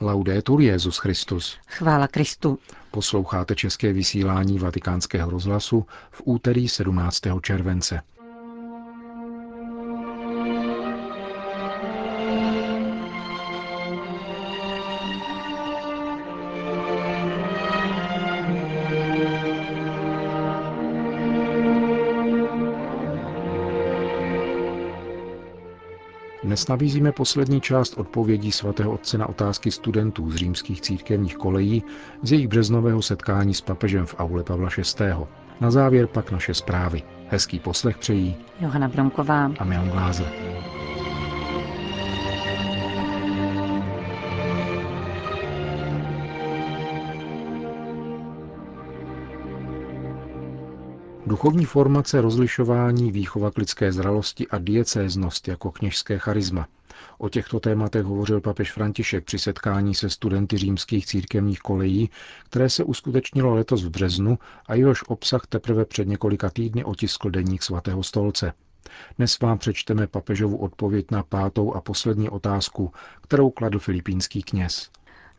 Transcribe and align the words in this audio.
Laudetur 0.00 0.60
Jezus 0.60 0.98
Christus. 0.98 1.58
Chvála 1.66 2.08
Kristu. 2.08 2.58
Posloucháte 2.90 3.54
české 3.54 3.92
vysílání 3.92 4.58
Vatikánského 4.58 5.30
rozhlasu 5.30 5.86
v 6.10 6.22
úterý 6.24 6.68
17. 6.68 7.20
července. 7.42 8.00
Dnes 26.50 26.68
nabízíme 26.68 27.12
poslední 27.12 27.60
část 27.60 27.98
odpovědí 27.98 28.52
svatého 28.52 28.92
otce 28.92 29.18
na 29.18 29.28
otázky 29.28 29.70
studentů 29.70 30.30
z 30.30 30.36
římských 30.36 30.80
církevních 30.80 31.36
kolejí 31.36 31.82
z 32.22 32.32
jejich 32.32 32.48
březnového 32.48 33.02
setkání 33.02 33.54
s 33.54 33.60
papežem 33.60 34.06
v 34.06 34.14
aule 34.18 34.42
Pavla 34.44 34.68
VI. 34.98 35.26
Na 35.60 35.70
závěr 35.70 36.06
pak 36.06 36.30
naše 36.30 36.54
zprávy. 36.54 37.02
Hezký 37.28 37.58
poslech 37.58 37.98
přejí 37.98 38.36
Johana 38.60 38.88
Bromková 38.88 39.50
a 39.58 39.64
Milan 39.64 39.90
Glázer. 39.90 40.26
Duchovní 51.30 51.64
formace, 51.64 52.20
rozlišování, 52.20 53.12
výchova 53.12 53.50
k 53.50 53.58
lidské 53.58 53.92
zralosti 53.92 54.48
a 54.48 54.58
diecéznost 54.58 55.48
jako 55.48 55.70
kněžské 55.70 56.18
charisma. 56.18 56.68
O 57.18 57.28
těchto 57.28 57.60
tématech 57.60 58.04
hovořil 58.04 58.40
papež 58.40 58.72
František 58.72 59.24
při 59.24 59.38
setkání 59.38 59.94
se 59.94 60.10
studenty 60.10 60.58
římských 60.58 61.06
církevních 61.06 61.58
kolejí, 61.58 62.10
které 62.44 62.70
se 62.70 62.84
uskutečnilo 62.84 63.54
letos 63.54 63.84
v 63.84 63.90
březnu 63.90 64.38
a 64.66 64.74
jehož 64.74 65.02
obsah 65.08 65.46
teprve 65.46 65.84
před 65.84 66.08
několika 66.08 66.50
týdny 66.50 66.84
otiskl 66.84 67.30
deník 67.30 67.62
svatého 67.62 68.02
stolce. 68.02 68.52
Dnes 69.18 69.40
vám 69.40 69.58
přečteme 69.58 70.06
papežovu 70.06 70.56
odpověď 70.56 71.10
na 71.10 71.22
pátou 71.22 71.72
a 71.74 71.80
poslední 71.80 72.28
otázku, 72.28 72.92
kterou 73.22 73.50
kladl 73.50 73.78
filipínský 73.78 74.42
kněz. 74.42 74.90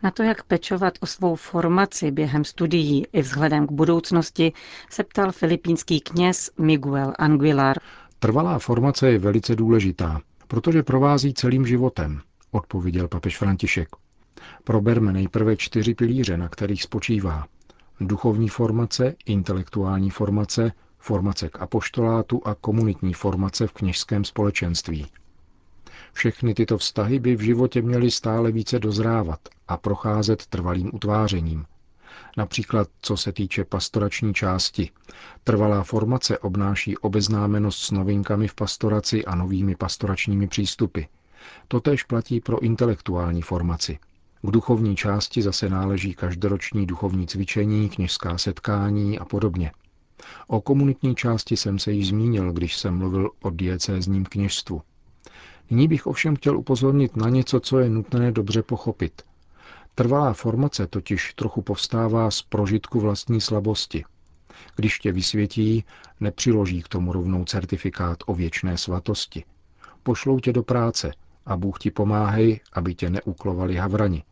Na 0.03 0.11
to, 0.11 0.23
jak 0.23 0.43
pečovat 0.43 0.93
o 0.99 1.05
svou 1.05 1.35
formaci 1.35 2.11
během 2.11 2.45
studií 2.45 3.05
i 3.13 3.21
vzhledem 3.21 3.67
k 3.67 3.71
budoucnosti, 3.71 4.53
se 4.89 5.03
ptal 5.03 5.31
filipínský 5.31 5.99
kněz 5.99 6.51
Miguel 6.57 7.13
Anguilar. 7.19 7.77
Trvalá 8.19 8.59
formace 8.59 9.11
je 9.11 9.19
velice 9.19 9.55
důležitá, 9.55 10.21
protože 10.47 10.83
provází 10.83 11.33
celým 11.33 11.67
životem, 11.67 12.21
odpověděl 12.51 13.07
papež 13.07 13.37
František. 13.37 13.89
Proberme 14.63 15.13
nejprve 15.13 15.57
čtyři 15.57 15.95
pilíře, 15.95 16.37
na 16.37 16.49
kterých 16.49 16.83
spočívá. 16.83 17.45
Duchovní 17.99 18.49
formace, 18.49 19.15
intelektuální 19.25 20.09
formace, 20.09 20.71
formace 20.99 21.49
k 21.49 21.61
apoštolátu 21.61 22.41
a 22.45 22.55
komunitní 22.55 23.13
formace 23.13 23.67
v 23.67 23.73
kněžském 23.73 24.23
společenství. 24.25 25.07
Všechny 26.13 26.53
tyto 26.53 26.77
vztahy 26.77 27.19
by 27.19 27.35
v 27.35 27.41
životě 27.41 27.81
měly 27.81 28.11
stále 28.11 28.51
více 28.51 28.79
dozrávat 28.79 29.39
a 29.67 29.77
procházet 29.77 30.45
trvalým 30.45 30.89
utvářením. 30.93 31.65
Například 32.37 32.87
co 33.01 33.17
se 33.17 33.31
týče 33.31 33.65
pastorační 33.65 34.33
části. 34.33 34.89
Trvalá 35.43 35.83
formace 35.83 36.39
obnáší 36.39 36.97
obeznámenost 36.97 37.79
s 37.79 37.91
novinkami 37.91 38.47
v 38.47 38.55
pastoraci 38.55 39.25
a 39.25 39.35
novými 39.35 39.75
pastoračními 39.75 40.47
přístupy. 40.47 41.01
Totež 41.67 42.03
platí 42.03 42.39
pro 42.39 42.59
intelektuální 42.59 43.41
formaci. 43.41 43.99
K 44.41 44.51
duchovní 44.51 44.95
části 44.95 45.41
zase 45.41 45.69
náleží 45.69 46.13
každoroční 46.13 46.85
duchovní 46.85 47.27
cvičení, 47.27 47.89
kněžská 47.89 48.37
setkání 48.37 49.19
a 49.19 49.25
podobně. 49.25 49.71
O 50.47 50.61
komunitní 50.61 51.15
části 51.15 51.57
jsem 51.57 51.79
se 51.79 51.91
již 51.91 52.07
zmínil, 52.07 52.53
když 52.53 52.77
jsem 52.77 52.97
mluvil 52.97 53.29
o 53.41 53.49
diecézním 53.49 54.25
kněžstvu. 54.25 54.81
Nyní 55.71 55.87
bych 55.87 56.07
ovšem 56.07 56.35
chtěl 56.35 56.57
upozornit 56.57 57.15
na 57.15 57.29
něco, 57.29 57.59
co 57.59 57.79
je 57.79 57.89
nutné 57.89 58.31
dobře 58.31 58.63
pochopit. 58.63 59.21
Trvalá 59.95 60.33
formace 60.33 60.87
totiž 60.87 61.33
trochu 61.33 61.61
povstává 61.61 62.31
z 62.31 62.41
prožitku 62.41 62.99
vlastní 62.99 63.41
slabosti. 63.41 64.03
Když 64.75 64.99
tě 64.99 65.11
vysvětí, 65.11 65.85
nepřiloží 66.19 66.81
k 66.81 66.87
tomu 66.87 67.13
rovnou 67.13 67.45
certifikát 67.45 68.17
o 68.25 68.33
věčné 68.33 68.77
svatosti. 68.77 69.43
Pošlou 70.03 70.39
tě 70.39 70.53
do 70.53 70.63
práce 70.63 71.11
a 71.45 71.57
Bůh 71.57 71.79
ti 71.79 71.91
pomáhej, 71.91 72.59
aby 72.73 72.95
tě 72.95 73.09
neuklovali 73.09 73.75
havrani. 73.75 74.23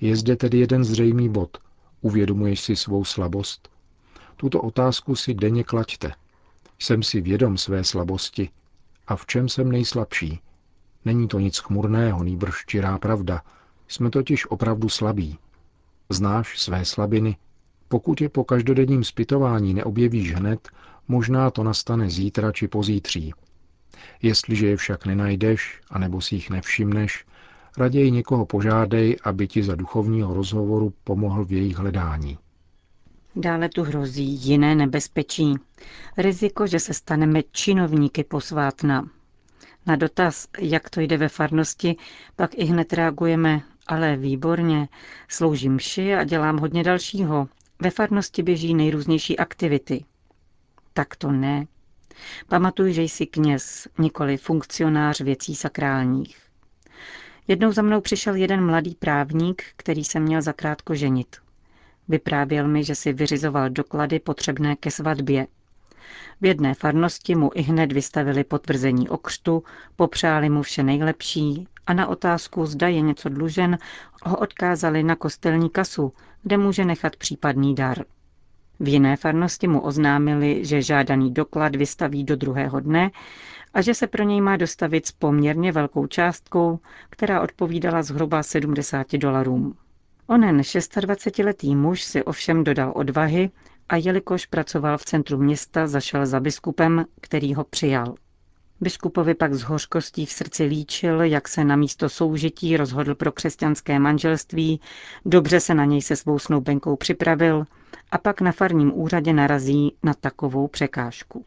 Je 0.00 0.16
zde 0.16 0.36
tedy 0.36 0.58
jeden 0.58 0.84
zřejmý 0.84 1.28
bod. 1.28 1.58
Uvědomuješ 2.00 2.60
si 2.60 2.76
svou 2.76 3.04
slabost? 3.04 3.68
Tuto 4.36 4.62
otázku 4.62 5.16
si 5.16 5.34
denně 5.34 5.64
klaďte. 5.64 6.12
Jsem 6.78 7.02
si 7.02 7.20
vědom 7.20 7.58
své 7.58 7.84
slabosti 7.84 8.50
a 9.06 9.16
v 9.16 9.26
čem 9.26 9.48
jsem 9.48 9.72
nejslabší? 9.72 10.40
Není 11.06 11.28
to 11.28 11.38
nic 11.38 11.58
chmurného, 11.58 12.24
nýbrž 12.24 12.64
čirá 12.66 12.98
pravda. 12.98 13.42
Jsme 13.88 14.10
totiž 14.10 14.46
opravdu 14.46 14.88
slabí. 14.88 15.38
Znáš 16.10 16.58
své 16.58 16.84
slabiny? 16.84 17.36
Pokud 17.88 18.20
je 18.20 18.28
po 18.28 18.44
každodenním 18.44 19.04
zpytování 19.04 19.74
neobjevíš 19.74 20.34
hned, 20.34 20.68
možná 21.08 21.50
to 21.50 21.62
nastane 21.62 22.10
zítra 22.10 22.52
či 22.52 22.68
pozítří. 22.68 23.32
Jestliže 24.22 24.66
je 24.66 24.76
však 24.76 25.06
nenajdeš, 25.06 25.80
anebo 25.90 26.20
si 26.20 26.34
jich 26.34 26.50
nevšimneš, 26.50 27.24
raději 27.78 28.10
někoho 28.10 28.46
požádej, 28.46 29.16
aby 29.24 29.48
ti 29.48 29.62
za 29.62 29.74
duchovního 29.74 30.34
rozhovoru 30.34 30.92
pomohl 31.04 31.44
v 31.44 31.52
jejich 31.52 31.76
hledání. 31.76 32.38
Dále 33.36 33.68
tu 33.68 33.82
hrozí 33.82 34.24
jiné 34.24 34.74
nebezpečí. 34.74 35.54
Riziko, 36.16 36.66
že 36.66 36.80
se 36.80 36.94
staneme 36.94 37.42
činovníky 37.52 38.24
posvátna. 38.24 39.08
Na 39.86 39.96
dotaz, 39.96 40.48
jak 40.58 40.90
to 40.90 41.00
jde 41.00 41.16
ve 41.16 41.28
farnosti, 41.28 41.96
pak 42.36 42.50
i 42.54 42.64
hned 42.64 42.92
reagujeme, 42.92 43.60
ale 43.86 44.16
výborně, 44.16 44.88
sloužím 45.28 45.74
mši 45.74 46.14
a 46.14 46.24
dělám 46.24 46.58
hodně 46.58 46.82
dalšího. 46.84 47.48
Ve 47.82 47.90
farnosti 47.90 48.42
běží 48.42 48.74
nejrůznější 48.74 49.38
aktivity. 49.38 50.04
Tak 50.92 51.16
to 51.16 51.30
ne. 51.32 51.66
Pamatuj, 52.48 52.92
že 52.92 53.02
jsi 53.02 53.26
kněz, 53.26 53.88
nikoli 53.98 54.36
funkcionář 54.36 55.20
věcí 55.20 55.54
sakrálních. 55.54 56.38
Jednou 57.48 57.72
za 57.72 57.82
mnou 57.82 58.00
přišel 58.00 58.34
jeden 58.34 58.66
mladý 58.66 58.94
právník, 58.94 59.62
který 59.76 60.04
se 60.04 60.20
měl 60.20 60.42
zakrátko 60.42 60.94
ženit. 60.94 61.36
Vyprávěl 62.08 62.68
mi, 62.68 62.84
že 62.84 62.94
si 62.94 63.12
vyřizoval 63.12 63.70
doklady 63.70 64.18
potřebné 64.20 64.76
ke 64.76 64.90
svatbě. 64.90 65.46
V 66.40 66.46
jedné 66.46 66.74
farnosti 66.74 67.34
mu 67.34 67.50
i 67.54 67.62
hned 67.62 67.92
vystavili 67.92 68.44
potvrzení 68.44 69.08
o 69.08 69.16
křtu, 69.18 69.62
popřáli 69.96 70.48
mu 70.48 70.62
vše 70.62 70.82
nejlepší 70.82 71.68
a 71.86 71.92
na 71.92 72.06
otázku, 72.06 72.66
zda 72.66 72.88
je 72.88 73.00
něco 73.00 73.28
dlužen, 73.28 73.78
ho 74.22 74.36
odkázali 74.36 75.02
na 75.02 75.16
kostelní 75.16 75.70
kasu, 75.70 76.12
kde 76.42 76.56
může 76.58 76.84
nechat 76.84 77.16
případný 77.16 77.74
dar. 77.74 78.04
V 78.80 78.88
jiné 78.88 79.16
farnosti 79.16 79.68
mu 79.68 79.80
oznámili, 79.80 80.64
že 80.64 80.82
žádaný 80.82 81.32
doklad 81.34 81.76
vystaví 81.76 82.24
do 82.24 82.36
druhého 82.36 82.80
dne 82.80 83.10
a 83.74 83.80
že 83.82 83.94
se 83.94 84.06
pro 84.06 84.22
něj 84.24 84.40
má 84.40 84.56
dostavit 84.56 85.06
s 85.06 85.12
poměrně 85.12 85.72
velkou 85.72 86.06
částkou, 86.06 86.78
která 87.10 87.40
odpovídala 87.40 88.02
zhruba 88.02 88.42
70 88.42 89.12
dolarům. 89.12 89.74
Onen 90.26 90.60
26-letý 90.60 91.76
muž 91.76 92.02
si 92.02 92.24
ovšem 92.24 92.64
dodal 92.64 92.92
odvahy 92.96 93.50
a 93.88 93.96
jelikož 93.96 94.46
pracoval 94.46 94.98
v 94.98 95.04
centru 95.04 95.38
města, 95.38 95.86
zašel 95.86 96.26
za 96.26 96.40
biskupem, 96.40 97.04
který 97.20 97.54
ho 97.54 97.64
přijal. 97.64 98.14
Biskupovi 98.80 99.34
pak 99.34 99.54
s 99.54 99.62
hořkostí 99.62 100.26
v 100.26 100.32
srdci 100.32 100.64
líčil, 100.64 101.22
jak 101.22 101.48
se 101.48 101.64
na 101.64 101.76
místo 101.76 102.08
soužití 102.08 102.76
rozhodl 102.76 103.14
pro 103.14 103.32
křesťanské 103.32 103.98
manželství, 103.98 104.80
dobře 105.24 105.60
se 105.60 105.74
na 105.74 105.84
něj 105.84 106.02
se 106.02 106.16
svou 106.16 106.38
snoubenkou 106.38 106.96
připravil 106.96 107.64
a 108.10 108.18
pak 108.18 108.40
na 108.40 108.52
farním 108.52 108.98
úřadě 108.98 109.32
narazí 109.32 109.96
na 110.02 110.14
takovou 110.14 110.68
překážku. 110.68 111.44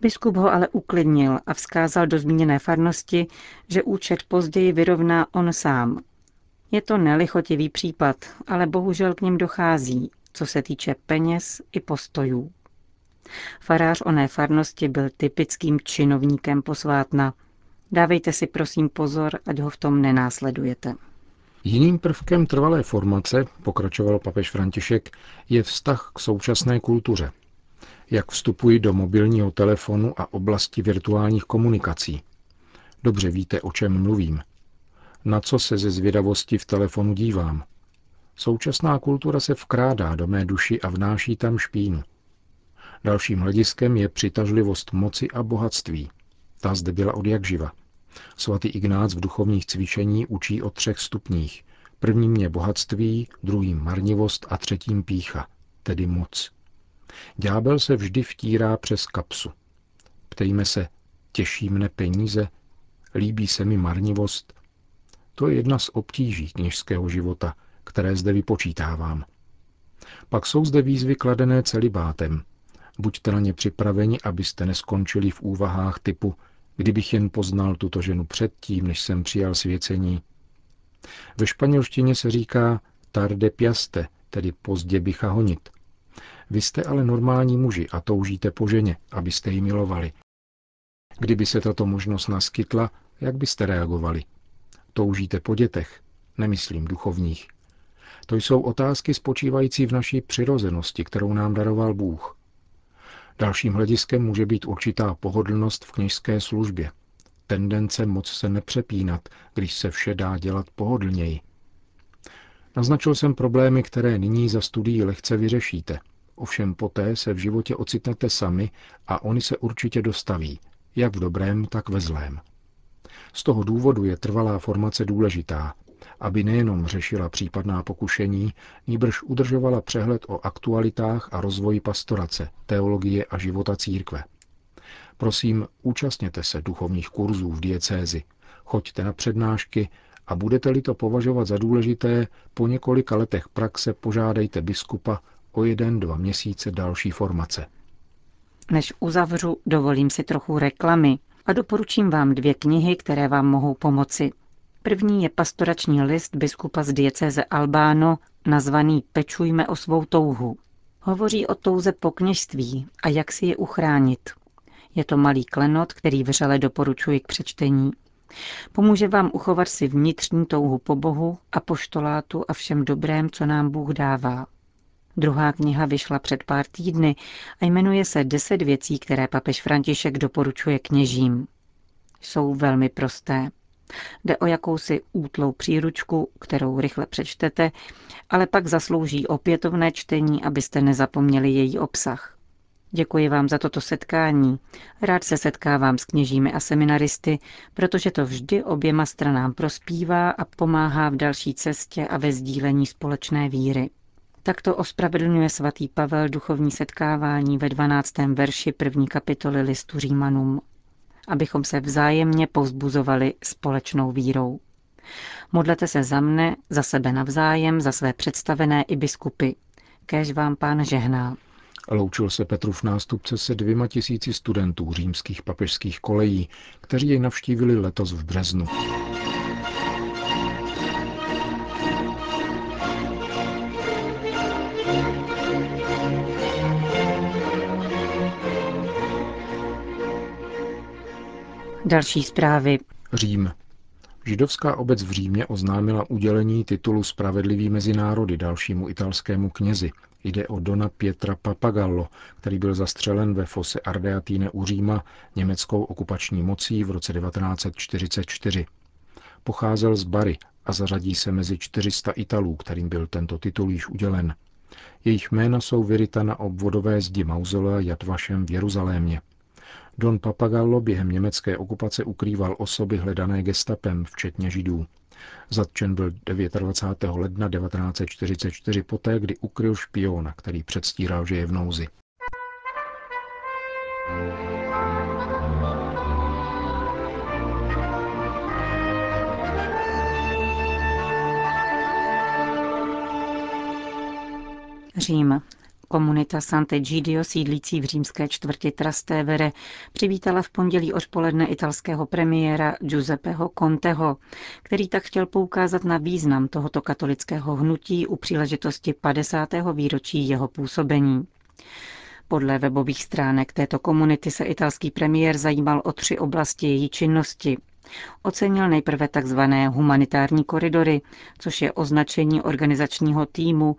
Biskup 0.00 0.36
ho 0.36 0.52
ale 0.52 0.68
uklidnil 0.68 1.38
a 1.46 1.54
vzkázal 1.54 2.06
do 2.06 2.18
zmíněné 2.18 2.58
farnosti, 2.58 3.26
že 3.68 3.82
účet 3.82 4.22
později 4.28 4.72
vyrovná 4.72 5.26
on 5.34 5.52
sám. 5.52 6.00
Je 6.70 6.82
to 6.82 6.98
nelichotivý 6.98 7.68
případ, 7.68 8.16
ale 8.46 8.66
bohužel 8.66 9.14
k 9.14 9.20
ním 9.20 9.38
dochází, 9.38 10.10
co 10.32 10.46
se 10.46 10.62
týče 10.62 10.94
peněz 11.06 11.62
i 11.72 11.80
postojů. 11.80 12.50
Farář 13.60 14.02
oné 14.06 14.28
farnosti 14.28 14.88
byl 14.88 15.08
typickým 15.16 15.78
činovníkem 15.84 16.62
posvátna. 16.62 17.34
Dávejte 17.92 18.32
si 18.32 18.46
prosím 18.46 18.88
pozor, 18.88 19.38
ať 19.46 19.58
ho 19.58 19.70
v 19.70 19.76
tom 19.76 20.02
nenásledujete. 20.02 20.94
Jiným 21.64 21.98
prvkem 21.98 22.46
trvalé 22.46 22.82
formace, 22.82 23.44
pokračoval 23.62 24.18
papež 24.18 24.50
František, 24.50 25.10
je 25.48 25.62
vztah 25.62 26.10
k 26.14 26.18
současné 26.18 26.80
kultuře. 26.80 27.32
Jak 28.10 28.30
vstupují 28.30 28.78
do 28.78 28.92
mobilního 28.92 29.50
telefonu 29.50 30.20
a 30.20 30.32
oblasti 30.32 30.82
virtuálních 30.82 31.44
komunikací. 31.44 32.22
Dobře 33.02 33.30
víte, 33.30 33.60
o 33.60 33.72
čem 33.72 34.02
mluvím. 34.02 34.42
na 35.24 35.40
co 35.40 35.58
se 35.58 35.78
ze 35.78 35.90
zvědavosti 35.90 36.58
v 36.58 36.64
telefonu 36.64 37.14
dívám. 37.14 37.64
Současná 38.40 38.98
kultura 38.98 39.40
se 39.40 39.54
vkrádá 39.54 40.14
do 40.14 40.26
mé 40.26 40.44
duši 40.44 40.80
a 40.80 40.88
vnáší 40.88 41.36
tam 41.36 41.58
špínu. 41.58 42.02
Dalším 43.04 43.40
hlediskem 43.40 43.96
je 43.96 44.08
přitažlivost 44.08 44.92
moci 44.92 45.30
a 45.30 45.42
bohatství. 45.42 46.10
Ta 46.60 46.74
zde 46.74 46.92
byla 46.92 47.14
od 47.14 47.26
jak 47.26 47.44
živa. 47.44 47.72
Svatý 48.36 48.68
Ignác 48.68 49.14
v 49.14 49.20
duchovních 49.20 49.66
cvičení 49.66 50.26
učí 50.26 50.62
o 50.62 50.70
třech 50.70 50.98
stupních. 50.98 51.64
Prvním 51.98 52.36
je 52.36 52.48
bohatství, 52.48 53.28
druhým 53.42 53.84
marnivost 53.84 54.46
a 54.50 54.56
třetím 54.56 55.02
pícha, 55.02 55.46
tedy 55.82 56.06
moc. 56.06 56.52
Ďábel 57.36 57.78
se 57.78 57.96
vždy 57.96 58.22
vtírá 58.22 58.76
přes 58.76 59.06
kapsu. 59.06 59.50
Ptejme 60.28 60.64
se, 60.64 60.88
těší 61.32 61.70
mne 61.70 61.88
peníze, 61.88 62.48
líbí 63.14 63.46
se 63.46 63.64
mi 63.64 63.76
marnivost. 63.76 64.52
To 65.34 65.48
je 65.48 65.56
jedna 65.56 65.78
z 65.78 65.90
obtíží 65.92 66.48
kněžského 66.48 67.08
života, 67.08 67.54
které 67.90 68.16
zde 68.16 68.32
vypočítávám. 68.32 69.24
Pak 70.28 70.46
jsou 70.46 70.64
zde 70.64 70.82
výzvy 70.82 71.14
kladené 71.14 71.62
celibátem. 71.62 72.42
Buďte 72.98 73.32
na 73.32 73.40
ně 73.40 73.52
připraveni, 73.52 74.20
abyste 74.20 74.66
neskončili 74.66 75.30
v 75.30 75.42
úvahách 75.42 75.98
typu 75.98 76.34
kdybych 76.80 77.12
jen 77.12 77.30
poznal 77.30 77.74
tuto 77.76 78.02
ženu 78.02 78.24
předtím, 78.24 78.86
než 78.86 79.00
jsem 79.00 79.22
přijal 79.22 79.54
svěcení. 79.54 80.22
Ve 81.38 81.46
španělštině 81.46 82.14
se 82.14 82.30
říká 82.30 82.80
tarde 83.12 83.50
piaste, 83.50 84.08
tedy 84.30 84.52
pozdě 84.52 85.00
bycha 85.00 85.30
honit. 85.30 85.68
Vy 86.50 86.60
jste 86.60 86.82
ale 86.82 87.04
normální 87.04 87.56
muži 87.56 87.86
a 87.92 88.00
toužíte 88.00 88.50
po 88.50 88.68
ženě, 88.68 88.96
abyste 89.12 89.50
ji 89.50 89.60
milovali. 89.60 90.12
Kdyby 91.18 91.46
se 91.46 91.60
tato 91.60 91.86
možnost 91.86 92.28
naskytla, 92.28 92.90
jak 93.20 93.36
byste 93.36 93.66
reagovali? 93.66 94.24
Toužíte 94.92 95.40
po 95.40 95.54
dětech, 95.54 96.00
nemyslím 96.38 96.84
duchovních. 96.84 97.48
To 98.26 98.36
jsou 98.36 98.60
otázky 98.60 99.14
spočívající 99.14 99.86
v 99.86 99.92
naší 99.92 100.20
přirozenosti, 100.20 101.04
kterou 101.04 101.32
nám 101.32 101.54
daroval 101.54 101.94
Bůh. 101.94 102.36
Dalším 103.38 103.72
hlediskem 103.72 104.22
může 104.26 104.46
být 104.46 104.66
určitá 104.66 105.14
pohodlnost 105.14 105.84
v 105.84 105.92
kněžské 105.92 106.40
službě. 106.40 106.90
Tendence 107.46 108.06
moc 108.06 108.28
se 108.28 108.48
nepřepínat, 108.48 109.28
když 109.54 109.74
se 109.74 109.90
vše 109.90 110.14
dá 110.14 110.38
dělat 110.38 110.66
pohodlněji. 110.74 111.40
Naznačil 112.76 113.14
jsem 113.14 113.34
problémy, 113.34 113.82
které 113.82 114.18
nyní 114.18 114.48
za 114.48 114.60
studií 114.60 115.04
lehce 115.04 115.36
vyřešíte. 115.36 115.98
Ovšem 116.34 116.74
poté 116.74 117.16
se 117.16 117.34
v 117.34 117.38
životě 117.38 117.76
ocitnete 117.76 118.30
sami 118.30 118.70
a 119.06 119.22
oni 119.22 119.40
se 119.40 119.56
určitě 119.56 120.02
dostaví, 120.02 120.60
jak 120.96 121.16
v 121.16 121.20
dobrém, 121.20 121.64
tak 121.64 121.88
ve 121.88 122.00
zlém. 122.00 122.40
Z 123.32 123.42
toho 123.42 123.62
důvodu 123.62 124.04
je 124.04 124.16
trvalá 124.16 124.58
formace 124.58 125.04
důležitá, 125.04 125.74
aby 126.20 126.44
nejenom 126.44 126.86
řešila 126.86 127.28
případná 127.28 127.82
pokušení, 127.82 128.54
níbrž 128.86 129.22
udržovala 129.22 129.80
přehled 129.80 130.24
o 130.28 130.46
aktualitách 130.46 131.28
a 131.32 131.40
rozvoji 131.40 131.80
pastorace, 131.80 132.48
teologie 132.66 133.24
a 133.24 133.38
života 133.38 133.76
církve. 133.76 134.24
Prosím, 135.16 135.66
účastněte 135.82 136.44
se 136.44 136.62
duchovních 136.62 137.08
kurzů 137.08 137.50
v 137.52 137.60
diecézi, 137.60 138.22
choďte 138.64 139.04
na 139.04 139.12
přednášky 139.12 139.88
a 140.26 140.34
budete-li 140.34 140.82
to 140.82 140.94
považovat 140.94 141.46
za 141.46 141.58
důležité, 141.58 142.26
po 142.54 142.66
několika 142.66 143.16
letech 143.16 143.48
praxe 143.48 143.94
požádejte 143.94 144.62
biskupa 144.62 145.20
o 145.52 145.64
jeden, 145.64 146.00
dva 146.00 146.16
měsíce 146.16 146.70
další 146.70 147.10
formace. 147.10 147.66
Než 148.70 148.92
uzavřu, 149.00 149.56
dovolím 149.66 150.10
si 150.10 150.22
trochu 150.24 150.58
reklamy 150.58 151.18
a 151.46 151.52
doporučím 151.52 152.10
vám 152.10 152.34
dvě 152.34 152.54
knihy, 152.54 152.96
které 152.96 153.28
vám 153.28 153.46
mohou 153.46 153.74
pomoci. 153.74 154.30
První 154.82 155.22
je 155.22 155.28
pastorační 155.28 156.02
list 156.02 156.36
biskupa 156.36 156.82
z 156.82 156.92
diecéze 156.92 157.44
Albáno, 157.44 158.18
nazvaný 158.46 159.04
Pečujme 159.12 159.66
o 159.66 159.76
svou 159.76 160.04
touhu. 160.04 160.56
Hovoří 161.02 161.46
o 161.46 161.54
touze 161.54 161.92
po 161.92 162.10
kněžství 162.10 162.86
a 163.02 163.08
jak 163.08 163.32
si 163.32 163.46
je 163.46 163.56
uchránit. 163.56 164.30
Je 164.94 165.04
to 165.04 165.16
malý 165.16 165.44
klenot, 165.44 165.92
který 165.92 166.22
vřele 166.24 166.58
doporučuji 166.58 167.20
k 167.20 167.26
přečtení. 167.26 167.90
Pomůže 168.72 169.08
vám 169.08 169.30
uchovat 169.32 169.68
si 169.68 169.88
vnitřní 169.88 170.46
touhu 170.46 170.78
po 170.78 170.96
Bohu 170.96 171.38
a 171.52 171.60
poštolátu 171.60 172.44
a 172.48 172.52
všem 172.52 172.84
dobrém, 172.84 173.30
co 173.30 173.46
nám 173.46 173.70
Bůh 173.70 173.90
dává. 173.90 174.46
Druhá 175.16 175.52
kniha 175.52 175.86
vyšla 175.86 176.18
před 176.18 176.44
pár 176.44 176.66
týdny 176.66 177.16
a 177.60 177.64
jmenuje 177.64 178.04
se 178.04 178.24
Deset 178.24 178.62
věcí, 178.62 178.98
které 178.98 179.28
papež 179.28 179.62
František 179.62 180.18
doporučuje 180.18 180.78
kněžím. 180.78 181.46
Jsou 182.20 182.54
velmi 182.54 182.88
prosté. 182.88 183.50
Jde 184.24 184.36
o 184.36 184.46
jakousi 184.46 185.00
útlou 185.12 185.52
příručku, 185.52 186.28
kterou 186.40 186.80
rychle 186.80 187.06
přečtete, 187.06 187.70
ale 188.30 188.46
pak 188.46 188.66
zaslouží 188.66 189.26
opětovné 189.26 189.92
čtení, 189.92 190.44
abyste 190.44 190.80
nezapomněli 190.80 191.50
její 191.50 191.78
obsah. 191.78 192.36
Děkuji 192.92 193.28
vám 193.28 193.48
za 193.48 193.58
toto 193.58 193.80
setkání. 193.80 194.58
Rád 195.02 195.24
se 195.24 195.36
setkávám 195.36 195.98
s 195.98 196.04
kněžími 196.04 196.52
a 196.52 196.60
seminaristy, 196.60 197.38
protože 197.74 198.10
to 198.10 198.24
vždy 198.26 198.64
oběma 198.64 199.06
stranám 199.06 199.54
prospívá 199.54 200.30
a 200.30 200.44
pomáhá 200.44 201.08
v 201.08 201.16
další 201.16 201.54
cestě 201.54 202.06
a 202.06 202.16
ve 202.18 202.32
sdílení 202.32 202.86
společné 202.86 203.48
víry. 203.48 203.90
Takto 204.42 204.76
ospravedlňuje 204.76 205.48
svatý 205.48 205.88
Pavel 205.88 206.28
duchovní 206.28 206.70
setkávání 206.70 207.58
ve 207.58 207.68
12. 207.68 208.18
verši 208.18 208.72
první 208.72 209.06
kapitoly 209.08 209.62
listu 209.62 209.98
Římanům 209.98 210.60
abychom 211.30 211.64
se 211.64 211.80
vzájemně 211.80 212.46
povzbuzovali 212.46 213.34
společnou 213.44 214.12
vírou. 214.12 214.60
Modlete 215.52 215.86
se 215.86 216.02
za 216.04 216.20
mne, 216.20 216.56
za 216.70 216.82
sebe 216.82 217.12
navzájem, 217.12 217.80
za 217.80 217.92
své 217.92 218.12
představené 218.12 218.82
i 218.82 218.96
biskupy. 218.96 219.50
Kéž 220.06 220.32
vám 220.32 220.56
pán 220.56 220.84
žehná. 220.84 221.36
Loučil 221.90 222.30
se 222.30 222.44
Petrův 222.44 222.82
nástupce 222.82 223.38
se 223.38 223.54
dvěma 223.54 223.86
tisíci 223.86 224.32
studentů 224.32 224.92
římských 224.92 225.42
papežských 225.42 226.00
kolejí, 226.00 226.48
kteří 226.80 227.08
jej 227.08 227.18
navštívili 227.18 227.76
letos 227.80 228.12
v 228.12 228.24
březnu. 228.24 228.66
Další 241.90 242.22
zprávy. 242.22 242.78
Řím. 243.12 243.50
Židovská 244.26 244.76
obec 244.76 245.02
v 245.02 245.10
Římě 245.10 245.46
oznámila 245.46 246.10
udělení 246.10 246.64
titulu 246.64 247.02
Spravedlivý 247.02 247.70
mezi 247.70 247.92
národy 247.92 248.36
dalšímu 248.36 248.88
italskému 248.88 249.50
knězi. 249.50 249.90
Jde 250.24 250.46
o 250.46 250.60
Dona 250.60 250.88
Pietra 250.88 251.36
Papagallo, 251.42 252.08
který 252.40 252.58
byl 252.58 252.74
zastřelen 252.74 253.34
ve 253.34 253.46
Fose 253.46 253.80
Ardeatine 253.80 254.50
u 254.50 254.64
Říma 254.64 255.04
německou 255.36 255.82
okupační 255.82 256.42
mocí 256.42 256.84
v 256.84 256.90
roce 256.90 257.12
1944. 257.12 258.66
Pocházel 259.44 259.96
z 259.96 260.04
Bary 260.04 260.38
a 260.66 260.72
zařadí 260.72 261.14
se 261.14 261.32
mezi 261.32 261.58
400 261.58 262.12
Italů, 262.12 262.56
kterým 262.56 262.88
byl 262.88 263.06
tento 263.06 263.38
titul 263.38 263.70
již 263.70 263.88
udělen. 263.88 264.34
Jejich 265.04 265.32
jména 265.32 265.60
jsou 265.60 265.84
vyryta 265.84 266.22
na 266.22 266.40
obvodové 266.40 267.00
zdi 267.00 267.24
mauzolea 267.24 267.80
Jatvašem 267.80 268.46
v 268.46 268.50
Jeruzalémě. 268.50 269.20
Don 270.00 270.18
Papagallo 270.18 270.80
během 270.80 271.08
německé 271.08 271.56
okupace 271.56 272.04
ukrýval 272.04 272.56
osoby 272.58 272.96
hledané 272.96 273.42
gestapem, 273.42 274.04
včetně 274.04 274.50
židů. 274.50 274.86
Zatčen 275.50 275.94
byl 275.94 276.10
29. 276.34 277.16
ledna 277.16 277.48
1944 277.48 278.82
poté, 278.82 279.20
kdy 279.20 279.36
ukryl 279.36 279.74
špiona, 279.74 280.32
který 280.36 280.62
předstíral, 280.62 281.26
že 281.26 281.36
je 281.36 281.46
v 281.46 281.52
nouzi. 281.52 281.86
Řím. 294.96 295.40
Komunita 295.92 296.40
Sant'Egidio 296.40 297.24
sídlící 297.24 297.80
v 297.80 297.84
římské 297.84 298.28
čtvrti 298.28 298.70
Trastevere 298.70 299.52
přivítala 299.92 300.42
v 300.42 300.50
pondělí 300.50 300.92
odpoledne 300.92 301.46
italského 301.46 302.06
premiéra 302.06 302.76
Giuseppeho 302.80 303.50
Conteho, 303.58 304.16
který 304.62 304.88
tak 304.88 305.02
chtěl 305.02 305.26
poukázat 305.26 305.84
na 305.84 305.98
význam 305.98 306.48
tohoto 306.48 306.82
katolického 306.82 307.56
hnutí 307.56 308.06
u 308.06 308.16
příležitosti 308.16 308.92
50. 308.92 309.48
výročí 309.72 310.28
jeho 310.28 310.48
působení. 310.48 311.26
Podle 312.28 312.58
webových 312.58 313.02
stránek 313.02 313.52
této 313.52 313.78
komunity 313.78 314.30
se 314.30 314.44
italský 314.44 314.90
premiér 314.90 315.38
zajímal 315.38 315.82
o 315.84 315.92
tři 315.92 316.18
oblasti 316.18 316.66
její 316.66 316.88
činnosti. 316.88 317.56
Ocenil 318.22 318.68
nejprve 318.68 319.08
tzv. 319.08 319.40
humanitární 319.70 320.44
koridory, 320.44 321.00
což 321.38 321.62
je 321.62 321.72
označení 321.72 322.42
organizačního 322.42 323.26
týmu, 323.26 323.76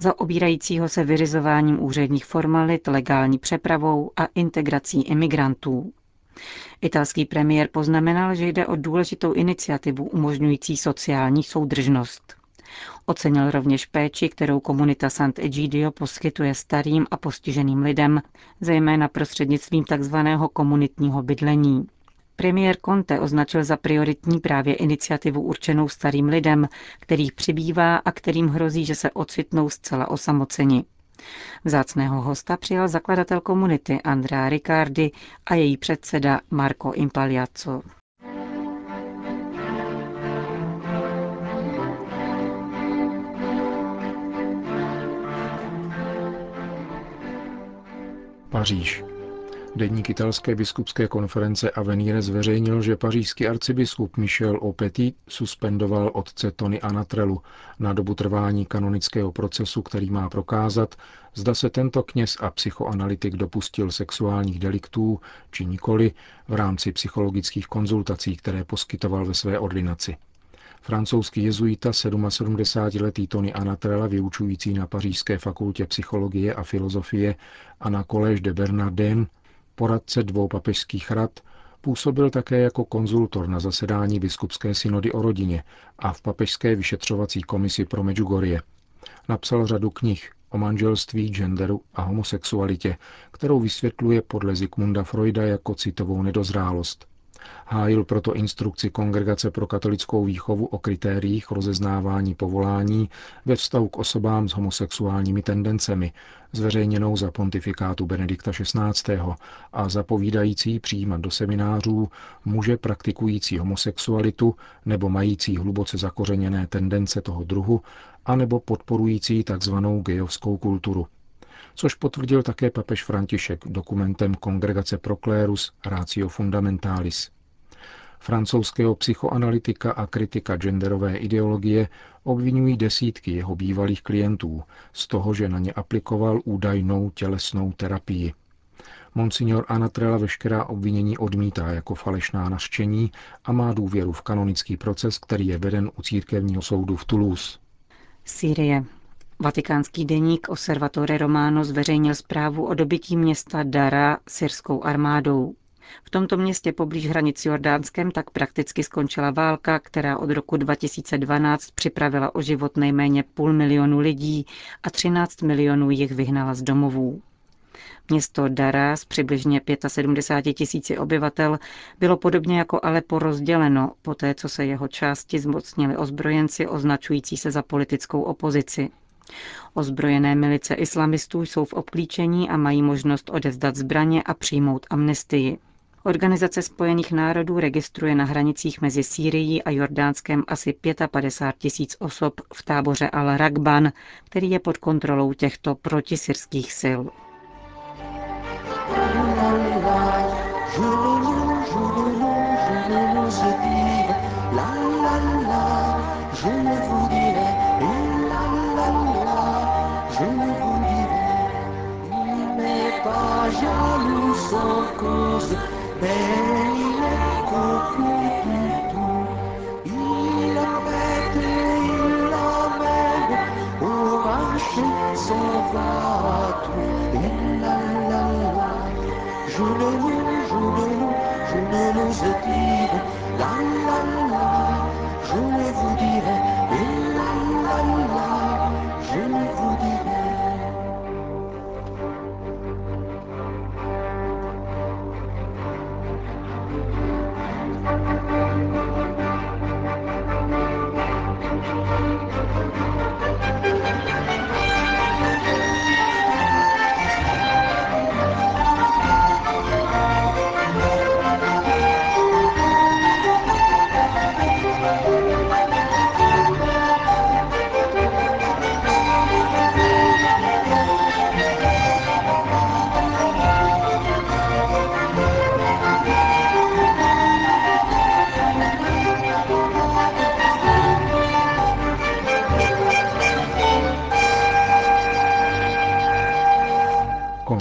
zaobírajícího 0.00 0.88
se 0.88 1.04
vyřizováním 1.04 1.82
úředních 1.82 2.24
formalit, 2.24 2.86
legální 2.86 3.38
přepravou 3.38 4.10
a 4.16 4.26
integrací 4.34 5.02
imigrantů. 5.02 5.92
Italský 6.80 7.24
premiér 7.24 7.68
poznamenal, 7.72 8.34
že 8.34 8.46
jde 8.48 8.66
o 8.66 8.76
důležitou 8.76 9.32
iniciativu 9.32 10.04
umožňující 10.08 10.76
sociální 10.76 11.42
soudržnost. 11.42 12.34
Ocenil 13.06 13.50
rovněž 13.50 13.86
péči, 13.86 14.28
kterou 14.28 14.60
komunita 14.60 15.10
Sant'Egidio 15.10 15.90
poskytuje 15.90 16.54
starým 16.54 17.06
a 17.10 17.16
postiženým 17.16 17.78
lidem, 17.82 18.22
zejména 18.60 19.08
prostřednictvím 19.08 19.84
tzv. 19.84 20.16
komunitního 20.52 21.22
bydlení. 21.22 21.86
Premiér 22.40 22.76
Conte 22.84 23.20
označil 23.20 23.64
za 23.64 23.76
prioritní 23.76 24.40
právě 24.40 24.74
iniciativu 24.74 25.42
určenou 25.42 25.88
starým 25.88 26.26
lidem, 26.28 26.68
kterých 27.00 27.32
přibývá 27.32 27.96
a 27.96 28.12
kterým 28.12 28.48
hrozí, 28.48 28.84
že 28.84 28.94
se 28.94 29.10
ocitnou 29.10 29.68
zcela 29.70 30.10
osamoceni. 30.10 30.84
Vzácného 31.64 32.20
hosta 32.22 32.56
přijal 32.56 32.88
zakladatel 32.88 33.40
komunity 33.40 34.00
Andrea 34.04 34.48
Riccardi 34.48 35.12
a 35.46 35.54
její 35.54 35.76
předseda 35.76 36.40
Marco 36.50 36.92
Impagliazzo. 36.92 37.82
Paříž. 48.48 49.09
Deník 49.76 50.10
italské 50.10 50.54
biskupské 50.54 51.08
konference 51.08 51.70
Avenire 51.70 52.22
zveřejnil, 52.22 52.82
že 52.82 52.96
pařížský 52.96 53.48
arcibiskup 53.48 54.16
Michel 54.16 54.58
Opetit 54.60 55.16
suspendoval 55.28 56.10
otce 56.14 56.50
Tony 56.50 56.80
Anatrelu 56.80 57.42
na 57.78 57.92
dobu 57.92 58.14
trvání 58.14 58.66
kanonického 58.66 59.32
procesu, 59.32 59.82
který 59.82 60.10
má 60.10 60.28
prokázat, 60.28 60.94
zda 61.34 61.54
se 61.54 61.70
tento 61.70 62.02
kněz 62.02 62.36
a 62.40 62.50
psychoanalytik 62.50 63.36
dopustil 63.36 63.90
sexuálních 63.90 64.58
deliktů 64.58 65.20
či 65.50 65.66
nikoli 65.66 66.12
v 66.48 66.54
rámci 66.54 66.92
psychologických 66.92 67.66
konzultací, 67.66 68.36
které 68.36 68.64
poskytoval 68.64 69.24
ve 69.26 69.34
své 69.34 69.58
ordinaci. 69.58 70.16
Francouzský 70.82 71.42
jezuita 71.42 71.90
77-letý 71.90 73.26
Tony 73.26 73.52
Anatrela, 73.52 74.06
vyučující 74.06 74.74
na 74.74 74.86
Pařížské 74.86 75.38
fakultě 75.38 75.86
psychologie 75.86 76.54
a 76.54 76.62
filozofie 76.62 77.34
a 77.80 77.90
na 77.90 78.04
Collège 78.04 78.40
de 78.40 78.52
Bernardin, 78.52 79.26
poradce 79.80 80.22
dvou 80.22 80.48
papežských 80.48 81.10
rad, 81.10 81.40
působil 81.80 82.30
také 82.30 82.60
jako 82.60 82.84
konzultor 82.84 83.48
na 83.48 83.60
zasedání 83.60 84.20
biskupské 84.20 84.74
synody 84.74 85.12
o 85.12 85.22
rodině 85.22 85.64
a 85.98 86.12
v 86.12 86.22
papežské 86.22 86.76
vyšetřovací 86.76 87.42
komisi 87.42 87.84
pro 87.84 88.02
Medjugorje. 88.04 88.62
Napsal 89.28 89.66
řadu 89.66 89.90
knih 89.90 90.32
o 90.50 90.58
manželství, 90.58 91.28
genderu 91.30 91.80
a 91.94 92.02
homosexualitě, 92.02 92.96
kterou 93.32 93.60
vysvětluje 93.60 94.22
podle 94.22 94.56
Zikmunda 94.56 95.02
Freuda 95.02 95.42
jako 95.42 95.74
citovou 95.74 96.22
nedozrálost. 96.22 97.06
Hájil 97.66 98.04
proto 98.04 98.34
instrukci 98.34 98.90
Kongregace 98.90 99.50
pro 99.50 99.66
katolickou 99.66 100.24
výchovu 100.24 100.66
o 100.66 100.78
kritériích 100.78 101.50
rozeznávání 101.50 102.34
povolání 102.34 103.10
ve 103.46 103.56
vztahu 103.56 103.88
k 103.88 103.98
osobám 103.98 104.48
s 104.48 104.52
homosexuálními 104.52 105.42
tendencemi, 105.42 106.12
zveřejněnou 106.52 107.16
za 107.16 107.30
pontifikátu 107.30 108.06
Benedikta 108.06 108.50
XVI. 108.52 109.18
a 109.72 109.88
zapovídající 109.88 110.80
přijímat 110.80 111.20
do 111.20 111.30
seminářů 111.30 112.08
muže 112.44 112.76
praktikující 112.76 113.58
homosexualitu 113.58 114.54
nebo 114.86 115.08
mající 115.08 115.56
hluboce 115.56 115.98
zakořeněné 115.98 116.66
tendence 116.66 117.20
toho 117.20 117.44
druhu, 117.44 117.80
anebo 118.26 118.60
podporující 118.60 119.44
tzv. 119.44 119.74
gejovskou 120.02 120.56
kulturu 120.56 121.06
což 121.80 121.94
potvrdil 121.94 122.42
také 122.42 122.70
papež 122.70 123.04
František 123.04 123.64
dokumentem 123.66 124.34
Kongregace 124.34 124.98
Proclerus 124.98 125.72
Ratio 125.86 126.28
Fundamentalis. 126.28 127.30
Francouzského 128.18 128.94
psychoanalytika 128.94 129.92
a 129.92 130.06
kritika 130.06 130.56
genderové 130.56 131.16
ideologie 131.16 131.88
obvinují 132.24 132.76
desítky 132.76 133.30
jeho 133.30 133.56
bývalých 133.56 134.02
klientů 134.02 134.62
z 134.92 135.06
toho, 135.06 135.34
že 135.34 135.48
na 135.48 135.58
ně 135.58 135.72
aplikoval 135.72 136.40
údajnou 136.44 137.10
tělesnou 137.10 137.72
terapii. 137.72 138.32
Monsignor 139.14 139.64
Anatrela 139.68 140.18
veškerá 140.18 140.64
obvinění 140.64 141.18
odmítá 141.18 141.68
jako 141.68 141.94
falešná 141.94 142.48
naštění 142.48 143.12
a 143.44 143.52
má 143.52 143.72
důvěru 143.72 144.12
v 144.12 144.22
kanonický 144.22 144.76
proces, 144.76 145.18
který 145.18 145.46
je 145.46 145.58
veden 145.58 145.90
u 145.98 146.02
církevního 146.02 146.62
soudu 146.62 146.96
v 146.96 147.04
Toulouse. 147.04 147.58
Sýrie. 148.24 148.84
Vatikánský 149.42 150.04
deník 150.04 150.48
Observatore 150.48 151.18
Romano 151.18 151.64
zveřejnil 151.64 152.14
zprávu 152.14 152.66
o 152.66 152.74
dobytí 152.74 153.16
města 153.16 153.62
Dara 153.62 154.18
syrskou 154.28 154.84
armádou. 154.84 155.54
V 156.04 156.10
tomto 156.10 156.36
městě 156.36 156.72
poblíž 156.72 157.08
hranic 157.08 157.44
Jordánskem 157.46 158.10
tak 158.10 158.30
prakticky 158.30 158.82
skončila 158.82 159.30
válka, 159.30 159.78
která 159.78 160.18
od 160.18 160.30
roku 160.30 160.56
2012 160.56 161.70
připravila 161.70 162.34
o 162.34 162.42
život 162.42 162.76
nejméně 162.76 163.22
půl 163.34 163.52
milionu 163.52 163.98
lidí 163.98 164.46
a 164.82 164.90
13 164.90 165.42
milionů 165.42 165.90
jich 165.90 166.12
vyhnala 166.12 166.54
z 166.54 166.62
domovů. 166.62 167.22
Město 168.10 168.48
Dara 168.48 168.96
s 168.96 169.04
přibližně 169.04 169.60
75 169.86 170.54
tisíci 170.54 170.98
obyvatel 170.98 171.58
bylo 171.98 172.16
podobně 172.16 172.58
jako 172.58 172.80
Alepo 172.82 173.18
rozděleno, 173.18 173.92
poté 174.02 174.34
co 174.34 174.48
se 174.48 174.66
jeho 174.66 174.88
části 174.88 175.38
zmocnili 175.38 175.96
ozbrojenci 175.96 176.66
označující 176.66 177.36
se 177.36 177.50
za 177.50 177.62
politickou 177.62 178.22
opozici. 178.22 178.90
Ozbrojené 179.74 180.34
milice 180.34 180.74
islamistů 180.74 181.42
jsou 181.42 181.64
v 181.64 181.72
obklíčení 181.72 182.50
a 182.50 182.56
mají 182.56 182.82
možnost 182.82 183.30
odevzdat 183.30 183.76
zbraně 183.76 184.22
a 184.22 184.34
přijmout 184.34 184.86
amnestii. 184.90 185.58
Organizace 186.04 186.62
spojených 186.62 187.12
národů 187.12 187.60
registruje 187.60 188.14
na 188.14 188.24
hranicích 188.24 188.80
mezi 188.80 189.02
Sýrií 189.02 189.62
a 189.62 189.70
Jordánskem 189.70 190.44
asi 190.48 190.74
55 191.10 191.58
tisíc 191.58 191.96
osob 191.98 192.40
v 192.54 192.62
táboře 192.62 193.06
Al-Ragban, 193.12 193.92
který 194.24 194.50
je 194.50 194.58
pod 194.58 194.76
kontrolou 194.78 195.32
těchto 195.32 195.74
protisyrských 195.74 196.72
sil. 196.80 197.00
Jaloux 213.60 214.34
sans 214.34 214.84
cause 214.98 215.56
mais 216.00 216.08
il 216.76 217.02
est 217.04 217.44
cocu 217.44 218.30
du 218.44 218.88
tout. 218.90 219.28
Il 219.84 220.56
arrête 220.58 221.36
et 221.36 221.78
il 221.94 222.30
l'amène 222.32 223.38
au 223.80 224.18
rancher 224.18 225.16
son 225.16 225.62
va-tout. 225.72 227.18
Et 227.22 227.60
la 227.60 227.78
la 228.10 228.24
la, 228.58 228.72
je 229.46 229.62
le 229.62 229.90
loue, 230.02 230.44
je 230.50 230.54
le 230.76 230.86
loue, 230.98 231.16
je 231.44 231.56
je 232.20 232.30
dirai, 232.46 233.02
la 233.38 233.54
la 233.86 233.98
la, 234.32 234.48
je 235.22 235.36
le 235.36 235.66
vous 235.78 235.96
dirai, 235.96 236.38